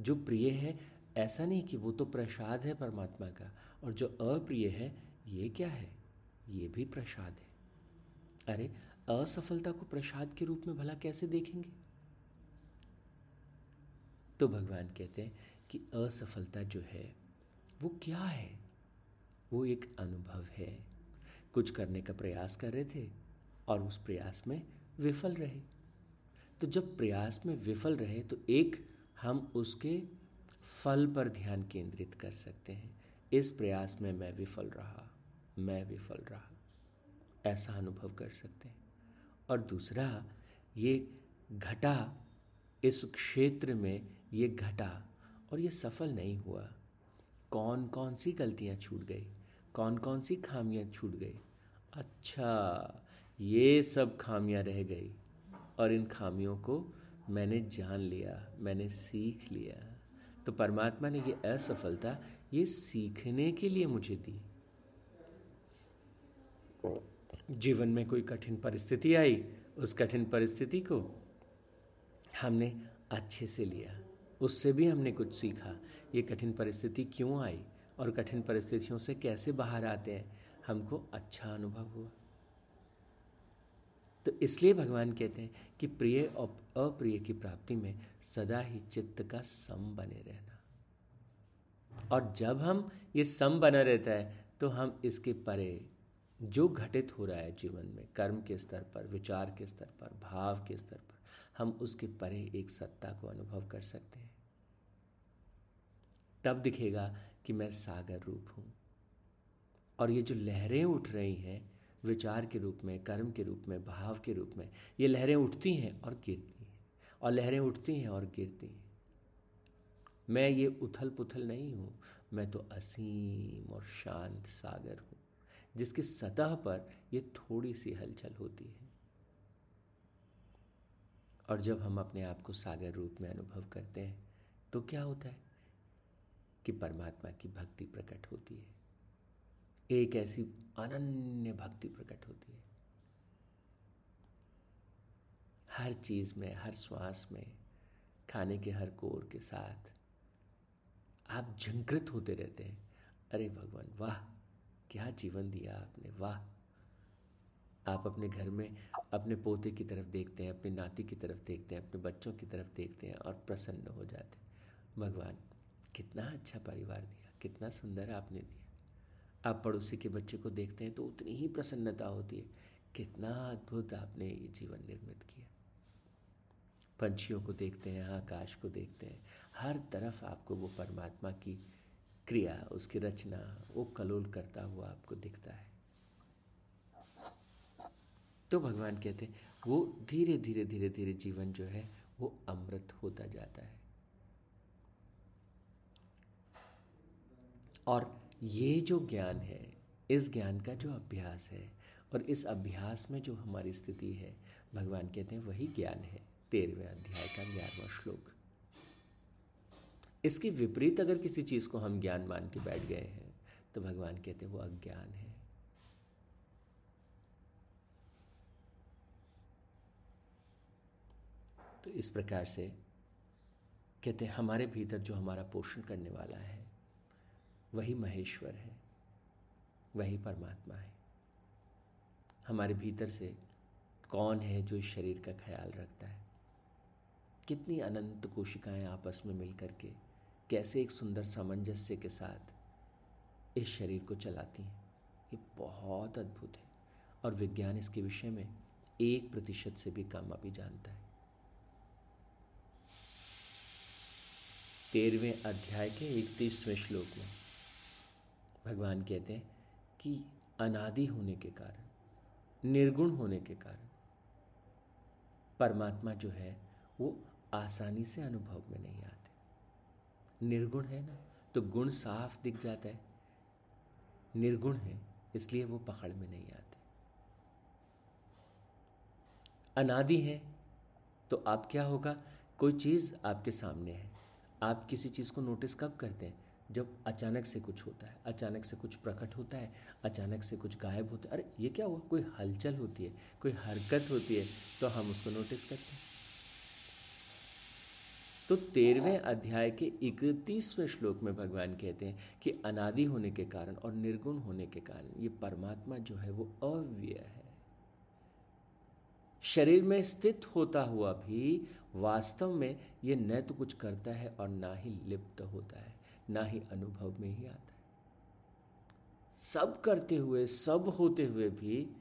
जो 0.00 0.16
प्रिय 0.16 0.50
है, 0.50 0.92
ऐसा 1.16 1.46
नहीं 1.46 1.68
कि 1.68 1.76
वो 1.76 1.92
तो 1.92 2.04
प्रसाद 2.04 2.66
है 2.66 2.74
परमात्मा 2.74 3.26
का, 3.26 3.56
और 3.84 3.92
जो 3.92 4.06
अप्रिय 4.06 4.68
है, 4.68 5.02
ये 5.26 5.48
क्या 5.48 5.68
है? 5.68 5.96
ये 6.48 6.68
भी 6.68 6.84
प्रसाद 6.84 7.32
है। 7.32 7.46
अरे, 8.54 8.74
असफलता 9.08 9.72
को 9.72 9.84
प्रसाद 9.84 10.34
के 10.34 10.44
रूप 10.44 10.62
में 10.66 10.76
भला 10.76 10.94
कैसे 10.94 11.26
देखेंगे? 11.26 11.83
तो 14.40 14.48
भगवान 14.48 14.88
कहते 14.88 15.22
हैं 15.22 15.38
कि 15.70 15.78
असफलता 15.78 16.62
जो 16.62 16.80
है, 16.80 17.16
वो 17.82 17.98
क्या 18.02 18.18
है? 18.18 18.58
वो 19.52 19.64
एक 19.64 19.96
अनुभव 19.98 20.44
है। 20.44 20.86
कुछ 21.52 21.70
करने 21.70 22.02
का 22.02 22.12
प्रयास 22.12 22.56
कर 22.56 22.72
रहे 22.72 22.84
थे 22.84 23.10
और 23.68 23.82
उस 23.82 23.98
प्रयास 23.98 24.44
में 24.46 24.66
विफल 24.98 25.34
रहे। 25.34 25.60
तो 26.60 26.66
जब 26.66 26.96
प्रयास 26.96 27.42
में 27.46 27.56
विफल 27.56 27.96
रहे 27.96 28.20
तो 28.20 28.36
एक 28.48 28.88
हम 29.22 29.52
उसके 29.54 30.02
फल 30.82 31.06
पर 31.06 31.28
ध्यान 31.28 31.64
केंद्रित 31.64 32.14
कर 32.14 32.32
सकते 32.32 32.72
हैं। 32.72 33.02
इस 33.32 33.50
प्रयास 33.50 33.98
में 34.02 34.12
मैं 34.12 34.32
विफल 34.32 34.66
रहा, 34.70 35.10
मैं 35.58 35.84
विफल 35.84 36.14
रहा। 36.14 36.50
ऐसा 37.46 37.72
अनुभव 37.72 38.14
कर 38.14 38.28
सकते 38.28 38.68
हैं। 38.68 38.76
और 39.50 39.62
दूसरा, 39.62 40.24
ये 40.76 41.18
घटा 41.52 42.23
इस 42.84 43.04
क्षेत्र 43.04 43.74
में 43.74 44.06
ये 44.32 44.48
घटा 44.48 45.08
और 45.52 45.60
ये 45.60 45.70
सफल 45.70 46.10
नहीं 46.10 46.38
हुआ। 46.38 46.72
कौन 47.50 47.86
कौन 47.86 48.14
सी 48.14 48.32
गलतियाँ 48.32 48.76
छूट 48.76 49.04
गई? 49.04 49.26
कौन 49.74 49.98
कौन 49.98 50.20
सी 50.20 50.36
खामियाँ 50.36 50.84
छूट 50.84 51.16
गई? 51.16 51.40
अच्छा 51.92 53.02
ये 53.40 53.82
सब 53.82 54.16
खामियाँ 54.16 54.62
रह 54.62 54.82
गई 54.82 55.16
और 55.78 55.92
इन 55.92 56.04
खामियों 56.04 56.56
को 56.56 56.94
मैंने 57.30 57.60
जान 57.60 58.00
लिया, 58.00 58.54
मैंने 58.58 58.88
सीख 58.88 59.52
लिया। 59.52 59.98
तो 60.46 60.52
परमात्मा 60.52 61.08
ने 61.08 61.18
ये 61.18 61.48
असफलता 61.50 62.18
ये 62.52 62.66
सीखने 62.66 63.52
के 63.52 63.68
लिए 63.68 63.86
मुझे 63.86 64.16
दी। 64.16 64.40
जीवन 67.50 67.88
में 67.88 68.06
कोई 68.08 68.20
कठिन 68.20 68.56
परिस्थिति 68.56 69.14
आई, 69.14 69.44
उस 69.78 69.92
कठिन 69.92 70.24
परिस्थिति 70.24 70.80
को 70.80 71.23
हमने 72.40 72.74
अच्छे 73.10 73.46
से 73.46 73.64
लिया। 73.64 73.98
उससे 74.40 74.72
भी 74.72 74.86
हमने 74.86 75.12
कुछ 75.12 75.34
सीखा। 75.34 75.76
ये 76.14 76.22
कठिन 76.22 76.52
परिस्थिति 76.52 77.04
क्यों 77.04 77.40
आई 77.42 77.60
और 77.98 78.10
कठिन 78.10 78.42
परिस्थितियों 78.42 78.98
से 78.98 79.14
कैसे 79.14 79.52
बाहर 79.52 79.84
आते 79.84 80.12
हैं, 80.12 80.38
हमको 80.66 81.02
अच्छा 81.12 81.54
अनुभव 81.54 81.88
हुआ। 81.88 82.10
तो 84.26 84.32
इसलिए 84.42 84.74
भगवान 84.74 85.12
कहते 85.12 85.42
हैं 85.42 85.50
कि 85.80 85.86
प्रिय 85.86 86.22
और 86.24 86.48
अप्रिय 86.76 87.18
की 87.18 87.32
प्राप्ति 87.32 87.76
में 87.76 88.00
सदा 88.22 88.60
ही 88.60 88.80
चित्त 88.80 89.22
का 89.22 89.40
सम 89.40 89.94
बने 89.96 90.22
रहना। 90.22 90.58
और 92.12 92.32
जब 92.36 92.60
हम 92.60 92.88
ये 93.16 93.24
सम 93.24 93.58
बना 93.60 93.82
रहता 93.82 94.10
है 94.10 94.44
तो 94.60 94.68
हम 94.68 95.00
इसके 95.04 95.32
परे 95.46 95.84
जो 96.40 96.68
घटित 96.68 97.12
हो 97.18 97.24
रहा 97.24 97.38
है 97.38 97.54
जीवन 97.56 97.86
में, 97.86 98.04
कर्म 98.16 98.40
के 98.42 98.58
स्तर 98.58 98.84
पर, 98.94 99.06
विचार 99.06 99.54
के 99.58 99.66
स्तर 99.66 99.88
पर, 100.00 100.18
भाव 100.22 100.64
के 100.68 100.76
स्तर 100.76 100.96
पर 100.98 101.13
हम 101.58 101.70
उसके 101.70 102.06
परे 102.06 102.52
एक 102.54 102.70
सत्ता 102.70 103.12
को 103.12 103.26
अनुभव 103.26 103.66
कर 103.66 103.80
सकते 103.80 104.20
हैं। 104.20 104.34
तब 106.44 106.56
दिखेगा 106.56 107.18
कि 107.46 107.52
मैं 107.52 107.70
सागर 107.70 108.20
रूप 108.20 108.46
हूँ। 108.56 108.72
और 109.98 110.10
ये 110.10 110.22
जो 110.22 110.34
लहरें 110.34 110.84
उठ 110.84 111.10
रही 111.10 111.34
हैं, 111.34 111.72
विचार 112.04 112.46
के 112.46 112.58
रूप 112.58 112.78
में, 112.84 113.04
कर्म 113.04 113.32
के 113.32 113.42
रूप 113.42 113.64
में, 113.68 113.84
भाव 113.84 114.20
के 114.24 114.32
रूप 114.32 114.54
में, 114.56 114.70
ये 115.00 115.08
लहरें 115.08 115.34
उठती 115.34 115.74
हैं 115.74 116.00
और 116.00 116.14
गिरती 116.14 116.64
हैं। 116.64 116.74
और 117.22 117.32
लहरें 117.32 117.58
उठती 117.58 118.00
हैं 118.00 118.08
और 118.08 118.24
गिरती 118.24 118.66
हैं। 118.66 118.84
मैं 120.30 120.48
ये 120.50 120.66
उथल 120.66 121.10
पुथल 121.10 121.42
नहीं 121.48 121.74
हूँ, 121.74 122.00
मैं 122.32 122.50
तो 122.50 122.58
असीम 122.58 123.72
और 123.72 123.82
शांत 123.82 124.46
सागर 124.46 124.98
हूँ, 124.98 125.18
जिसकी 125.76 126.02
सतह 126.02 126.54
पर 126.54 126.90
ये 127.12 127.20
थोड़ी 127.20 127.74
सी 127.74 127.92
हलचल 127.92 128.34
होती 128.34 128.64
है। 128.64 128.93
और 131.48 131.60
जब 131.60 131.82
हम 131.82 132.00
अपने 132.00 132.22
आप 132.22 132.42
को 132.42 132.52
सागर 132.52 132.90
रूप 132.90 133.16
में 133.20 133.30
अनुभव 133.30 133.68
करते 133.68 134.00
हैं 134.00 134.24
तो 134.72 134.82
क्या 134.82 135.02
होता 135.02 135.28
है 135.28 135.42
कि 136.66 136.72
परमात्मा 136.72 137.30
की 137.30 137.48
भक्ति 137.48 137.84
प्रकट 137.84 138.26
होती 138.32 138.54
है। 138.54 138.66
एक 139.90 140.16
ऐसी 140.16 140.44
अनन्य 140.78 141.52
भक्ति 141.52 141.88
प्रकट 141.88 142.28
होती 142.28 142.52
है। 142.52 142.64
हर 145.70 145.92
चीज़ 145.92 146.38
में, 146.38 146.54
हर 146.54 146.74
श्वास 146.74 147.28
में, 147.32 147.52
खाने 148.30 148.58
के 148.58 148.70
हर 148.70 148.90
कोर 148.90 149.28
के 149.32 149.38
साथ 149.38 149.94
आप 151.30 151.56
झंकृत 151.60 152.06
होते 152.12 152.34
रहते 152.34 152.64
हैं। 152.64 152.90
अरे 153.30 153.48
भगवान, 153.48 153.88
वाह, 153.96 154.24
क्या 154.90 155.10
जीवन 155.10 155.50
दिया 155.50 155.76
आपने, 155.76 156.10
वाह। 156.10 156.53
आप 157.88 158.06
अपने 158.06 158.28
घर 158.28 158.50
में 158.50 158.76
अपने 159.12 159.36
पोते 159.36 159.70
की 159.70 159.84
तरफ़ 159.84 160.06
देखते 160.06 160.44
हैं, 160.44 160.50
अपने 160.50 160.70
नाती 160.70 161.04
की 161.04 161.16
तरफ़ 161.16 161.44
देखते 161.46 161.74
हैं, 161.74 161.88
अपने 161.88 162.00
बच्चों 162.00 162.32
की 162.32 162.46
तरफ़ 162.46 162.76
देखते 162.76 163.06
हैं 163.06 163.14
और 163.14 163.32
प्रसन्न 163.32 163.86
हो 163.86 164.04
जाते 164.04 164.38
हैं। 164.38 164.44
भगवान, 164.98 165.38
कितना 165.94 166.22
अच्छा 166.22 166.58
परिवार 166.58 167.00
दिया, 167.00 167.32
कितना 167.42 167.68
सुंदर 167.68 168.10
आपने 168.10 168.40
दिया। 168.40 168.64
आप 169.50 169.62
पड़ोसी 169.64 169.96
के 169.96 170.08
बच्चे 170.08 170.38
को 170.38 170.50
देखते 170.50 170.84
हैं 170.84 170.94
तो 170.94 171.04
उतनी 171.04 171.30
ही 171.30 171.48
प्रसन्नता 171.48 172.06
होती 172.06 172.36
है। 172.36 172.46
कितना 172.94 173.28
अद्भुत 173.28 173.94
आपने 173.94 174.28
ये 174.28 174.48
जीवन 174.48 174.78
निर्मित 174.88 175.22
किया। 175.22 175.46
पंछियों 177.00 177.42
को 177.42 177.52
देखते 177.52 177.90
हैं, 177.90 178.04
आकाश 178.04 178.54
को 178.54 178.68
देखते 178.68 179.06
हैं, 179.06 179.26
हर 179.56 179.78
तरफ़ 179.92 180.24
आपको 180.24 180.54
वो 180.54 180.68
परमात्मा 180.68 181.30
की 181.30 181.66
क्रिया, 182.28 182.68
उसकी 182.72 182.98
रचना, 182.98 183.64
वो 183.74 183.84
कलोल 183.84 184.26
करता 184.26 184.64
हुआ 184.64 184.88
आपको 184.88 185.14
दिखता 185.14 185.54
है। 185.54 185.73
तो 188.50 188.60
भगवान 188.60 188.96
कहते 188.96 189.24
हैं, 189.24 189.34
वो 189.66 189.96
धीरे 190.08 190.38
धीरे 190.38 190.64
धीरे 190.64 190.88
धीरे 190.88 191.12
जीवन 191.12 191.52
जो 191.52 191.64
है, 191.64 191.90
वो 192.20 192.38
अमृत 192.48 192.92
होता 193.02 193.26
जाता 193.26 193.62
है। 193.62 193.80
और 197.86 198.30
ये 198.42 198.80
जो 198.80 199.06
ज्ञान 199.06 199.36
है, 199.36 199.72
इस 200.10 200.32
ज्ञान 200.32 200.60
का 200.60 200.74
जो 200.74 200.92
अभ्यास 200.92 201.50
है, 201.50 201.72
और 202.12 202.22
इस 202.22 202.44
अभ्यास 202.44 203.10
में 203.10 203.22
जो 203.22 203.34
हमारी 203.34 203.72
स्थिति 203.72 204.12
है, 204.12 204.36
भगवान 204.74 205.08
कहते 205.08 205.34
हैं, 205.34 205.42
वही 205.42 205.66
ज्ञान 205.66 205.98
है, 205.98 206.22
तेरहवें 206.50 206.86
अध्याय 206.86 207.26
का 207.26 207.44
ग्यारहवा 207.44 207.86
श्लोक। 207.86 208.30
इसके 210.24 210.50
विपरीत 210.50 211.00
अगर 211.00 211.18
किसी 211.18 211.42
चीज़ 211.42 211.68
को 211.68 211.78
हम 211.78 212.00
ज्ञान 212.00 212.26
मान 212.26 212.48
के 212.48 212.60
बैठ 212.60 212.82
गए 212.82 213.00
हैं 213.00 213.40
तो 213.74 213.80
भगवान 213.80 214.16
कहते 214.16 214.46
हैं, 214.46 214.52
वो 214.52 214.58
अज्ञान 214.58 215.10
है। 215.10 215.33
तो 221.84 221.90
इस 221.90 222.10
प्रकार 222.10 222.44
से 222.44 222.68
कहते 224.04 224.24
हैं, 224.24 224.32
हमारे 224.32 224.66
भीतर 224.66 224.98
जो 224.98 225.14
हमारा 225.14 225.42
पोषण 225.42 225.80
करने 225.80 226.10
वाला 226.10 226.36
है, 226.36 226.66
वही 227.74 227.94
महेश्वर 227.94 228.54
है, 228.54 228.76
वही 229.96 230.18
परमात्मा 230.18 230.74
है। 230.74 230.94
हमारे 232.48 232.74
भीतर 232.74 233.08
से 233.08 233.38
कौन 234.10 234.40
है 234.40 234.62
जो 234.62 234.76
इस 234.76 234.84
शरीर 234.84 235.18
का 235.18 235.32
ख्याल 235.32 235.70
रखता 235.70 236.06
है? 236.06 236.24
कितनी 237.48 237.80
अनंत 237.80 238.26
कोशिकाएँ 238.26 238.84
आपस 238.84 239.22
में 239.26 239.34
मिलकर 239.34 239.72
के 239.72 239.88
कैसे 240.50 240.82
एक 240.82 240.90
सुंदर 240.90 241.24
सामंजस्य 241.24 241.96
के 241.96 242.08
साथ 242.08 242.54
इस 243.58 243.68
शरीर 243.68 244.04
को 244.04 244.14
चलाती 244.14 244.62
हैं? 244.62 244.84
ये 245.34 245.38
बहुत 245.56 246.18
अद्भुत 246.18 246.56
है। 246.56 246.70
और 247.24 247.34
विज्ञान 247.34 247.78
इसके 247.78 248.02
विषय 248.02 248.30
में 248.30 248.54
एक 249.00 249.32
प्रतिशत 249.32 249.72
से 249.72 249.90
भी 249.90 250.04
कम 250.04 250.30
अभी 250.30 250.50
जानता 250.50 250.92
है। 250.92 251.03
तेरहवें 254.94 255.42
अध्याय 255.42 255.90
के 255.90 256.06
इकतीसवें 256.06 256.74
श्लोक 256.74 257.06
में 257.18 257.26
भगवान 258.66 259.02
कहते 259.02 259.32
हैं 259.32 259.42
कि 260.00 260.24
अनादि 260.60 261.06
होने 261.06 261.32
के 261.32 261.48
कारण, 261.50 262.70
निर्गुण 262.70 263.10
होने 263.10 263.38
के 263.38 263.54
कारण 263.54 263.88
परमात्मा 265.60 266.14
जो 266.14 266.30
है, 266.30 266.56
वो 267.00 267.18
आसानी 267.54 268.04
से 268.04 268.22
अनुभव 268.22 268.62
में 268.70 268.78
नहीं 268.78 269.02
आते। 269.02 270.46
निर्गुण 270.46 270.84
है 270.84 271.02
ना 271.06 271.18
तो 271.54 271.62
गुण 271.62 271.90
साफ़ 271.90 272.42
दिख 272.42 272.60
जाता 272.60 272.88
है। 272.88 273.00
निर्गुण 274.36 274.76
है, 274.76 275.00
इसलिए 275.34 275.64
वो 275.64 275.78
पकड़ 275.78 276.12
में 276.12 276.28
नहीं 276.28 276.46
आते। 276.46 276.76
अनादि 279.76 280.20
है 280.20 280.40
तो 281.30 281.44
आप 281.46 281.68
क्या 281.70 281.84
होगा? 281.84 282.16
कोई 282.58 282.72
चीज़ 282.72 283.14
आपके 283.24 283.52
सामने 283.52 283.92
है। 283.92 284.13
आप 284.64 284.86
किसी 284.86 285.08
चीज़ 285.08 285.32
को 285.32 285.40
नोटिस 285.40 285.74
कब 285.74 285.96
करते 285.96 286.26
हैं? 286.26 286.34
जब 286.70 287.04
अचानक 287.06 287.46
से 287.46 287.60
कुछ 287.60 287.86
होता 287.86 288.06
है, 288.06 288.16
अचानक 288.26 288.64
से 288.64 288.76
कुछ 288.76 288.94
प्रकट 288.94 289.36
होता 289.36 289.58
है, 289.58 289.72
अचानक 290.04 290.42
से 290.42 290.56
कुछ 290.56 290.78
गायब 290.78 291.10
होता 291.10 291.28
है। 291.28 291.32
अरे, 291.32 291.62
ये 291.62 291.68
क्या 291.68 291.86
हुआ? 291.86 291.98
कोई 291.98 292.24
हलचल 292.38 292.74
होती 292.74 293.04
है, 293.04 293.14
कोई 293.40 293.52
हरकत 293.52 294.10
होती 294.10 294.34
है 294.34 294.46
तो 294.80 294.86
हम 294.86 295.10
उसको 295.10 295.30
नोटिस 295.30 295.64
करते 295.64 295.92
हैं। 295.92 295.98
तो 298.48 298.56
तेरहवें 298.56 299.18
अध्याय 299.18 299.70
के 299.70 299.86
इकतीसवें 299.86 300.86
श्लोक 300.86 301.22
में 301.22 301.36
भगवान 301.36 301.74
कहते 301.74 302.06
हैं 302.06 302.18
कि 302.42 302.50
अनादि 302.64 303.04
होने 303.04 303.30
के 303.30 303.44
कारण 303.44 303.74
और 303.74 303.92
निर्गुण 303.92 304.38
होने 304.38 304.66
के 304.66 304.80
कारण 304.80 305.22
ये 305.22 305.28
परमात्मा 305.28 305.98
जो 305.98 306.14
है 306.14 306.30
वो 306.30 306.44
अव्यय 306.62 307.18
है। 307.18 307.43
शरीर 309.44 309.82
में 309.82 310.02
स्थित 310.02 310.46
होता 310.46 310.82
हुआ 310.82 311.12
भी 311.12 311.68
वास्तव 311.94 312.52
में 312.52 312.76
ये 313.04 313.16
न 313.16 313.40
तो 313.40 313.54
कुछ 313.54 313.72
करता 313.72 314.10
है 314.10 314.28
और 314.40 314.48
ना 314.48 314.74
ही 314.74 314.90
लिप्त 314.90 315.40
होता 315.40 315.80
है, 315.80 315.94
ना 316.30 316.44
ही 316.44 316.62
अनुभव 316.72 317.20
में 317.20 317.28
ही 317.28 317.46
आता 317.46 317.72
है। 317.72 317.74
सब 319.40 319.80
करते 319.80 320.16
हुए, 320.16 320.46
सब 320.46 320.88
होते 320.88 321.24
हुए 321.24 321.48
भी 321.48 321.96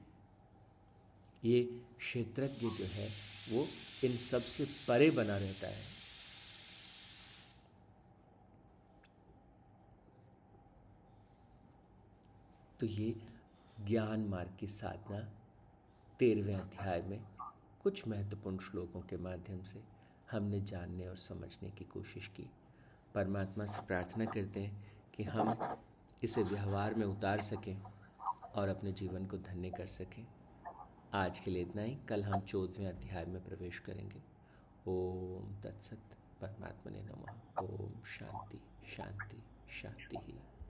ये 1.45 1.63
क्षेत्रज्ञ 1.97 2.69
जो 2.69 2.86
है, 2.86 3.08
वो 3.51 3.67
इन 4.03 4.17
सबसे 4.17 4.65
परे 4.65 5.12
बना 5.12 5.38
रहता 5.38 5.67
है। 5.67 5.93
तो 12.79 12.86
ये 12.86 13.15
ज्ञान 13.88 14.19
मार्ग 14.19 14.58
की 14.60 14.67
साधना 14.67 15.42
तेरहवें 16.19 16.56
अध्याय 16.56 17.02
में 17.02 17.23
कुछ 17.84 18.08
महत्वपूर्ण 18.08 18.58
श्लोकों 18.58 19.02
के 19.02 19.17
माध्यम 19.17 19.63
से 19.63 19.84
हमने 20.32 20.62
जानने 20.62 21.08
और 21.08 21.17
समझने 21.17 21.69
की 21.69 21.86
कोशिश 21.86 22.28
की। 22.28 22.49
परमात्मा 23.15 23.65
से 23.65 23.86
प्रार्थना 23.86 24.26
करते 24.26 24.60
हैं 24.60 24.93
कि 25.13 25.23
हम 25.23 25.76
इसे 26.23 26.43
व्यवहार 26.43 26.93
में 26.93 27.06
उतार 27.06 27.41
सकें 27.41 27.82
और 28.56 28.69
अपने 28.69 28.91
जीवन 28.91 29.26
को 29.26 29.38
धन्य 29.38 29.69
कर 29.69 29.88
सकें। 29.88 30.28
आज 31.13 31.39
के 31.39 31.52
लिए 31.52 31.63
इतना 31.63 31.82
ही। 31.82 31.95
कल 31.95 32.23
हम 32.23 32.41
चौदहवें 32.41 32.88
अध्याय 32.88 33.26
में 33.26 33.45
प्रवेश 33.45 33.80
करेंगे। 33.80 34.21
ओम 34.88 35.62
तत्सत। 35.62 35.99
परमात्मा 36.41 36.91
ने 36.91 37.02
नमः। 37.02 37.62
ओम 37.62 38.04
शांति। 38.04 38.62
शांति। 38.95 39.43
शांति 39.82 40.17
ही। 40.21 40.53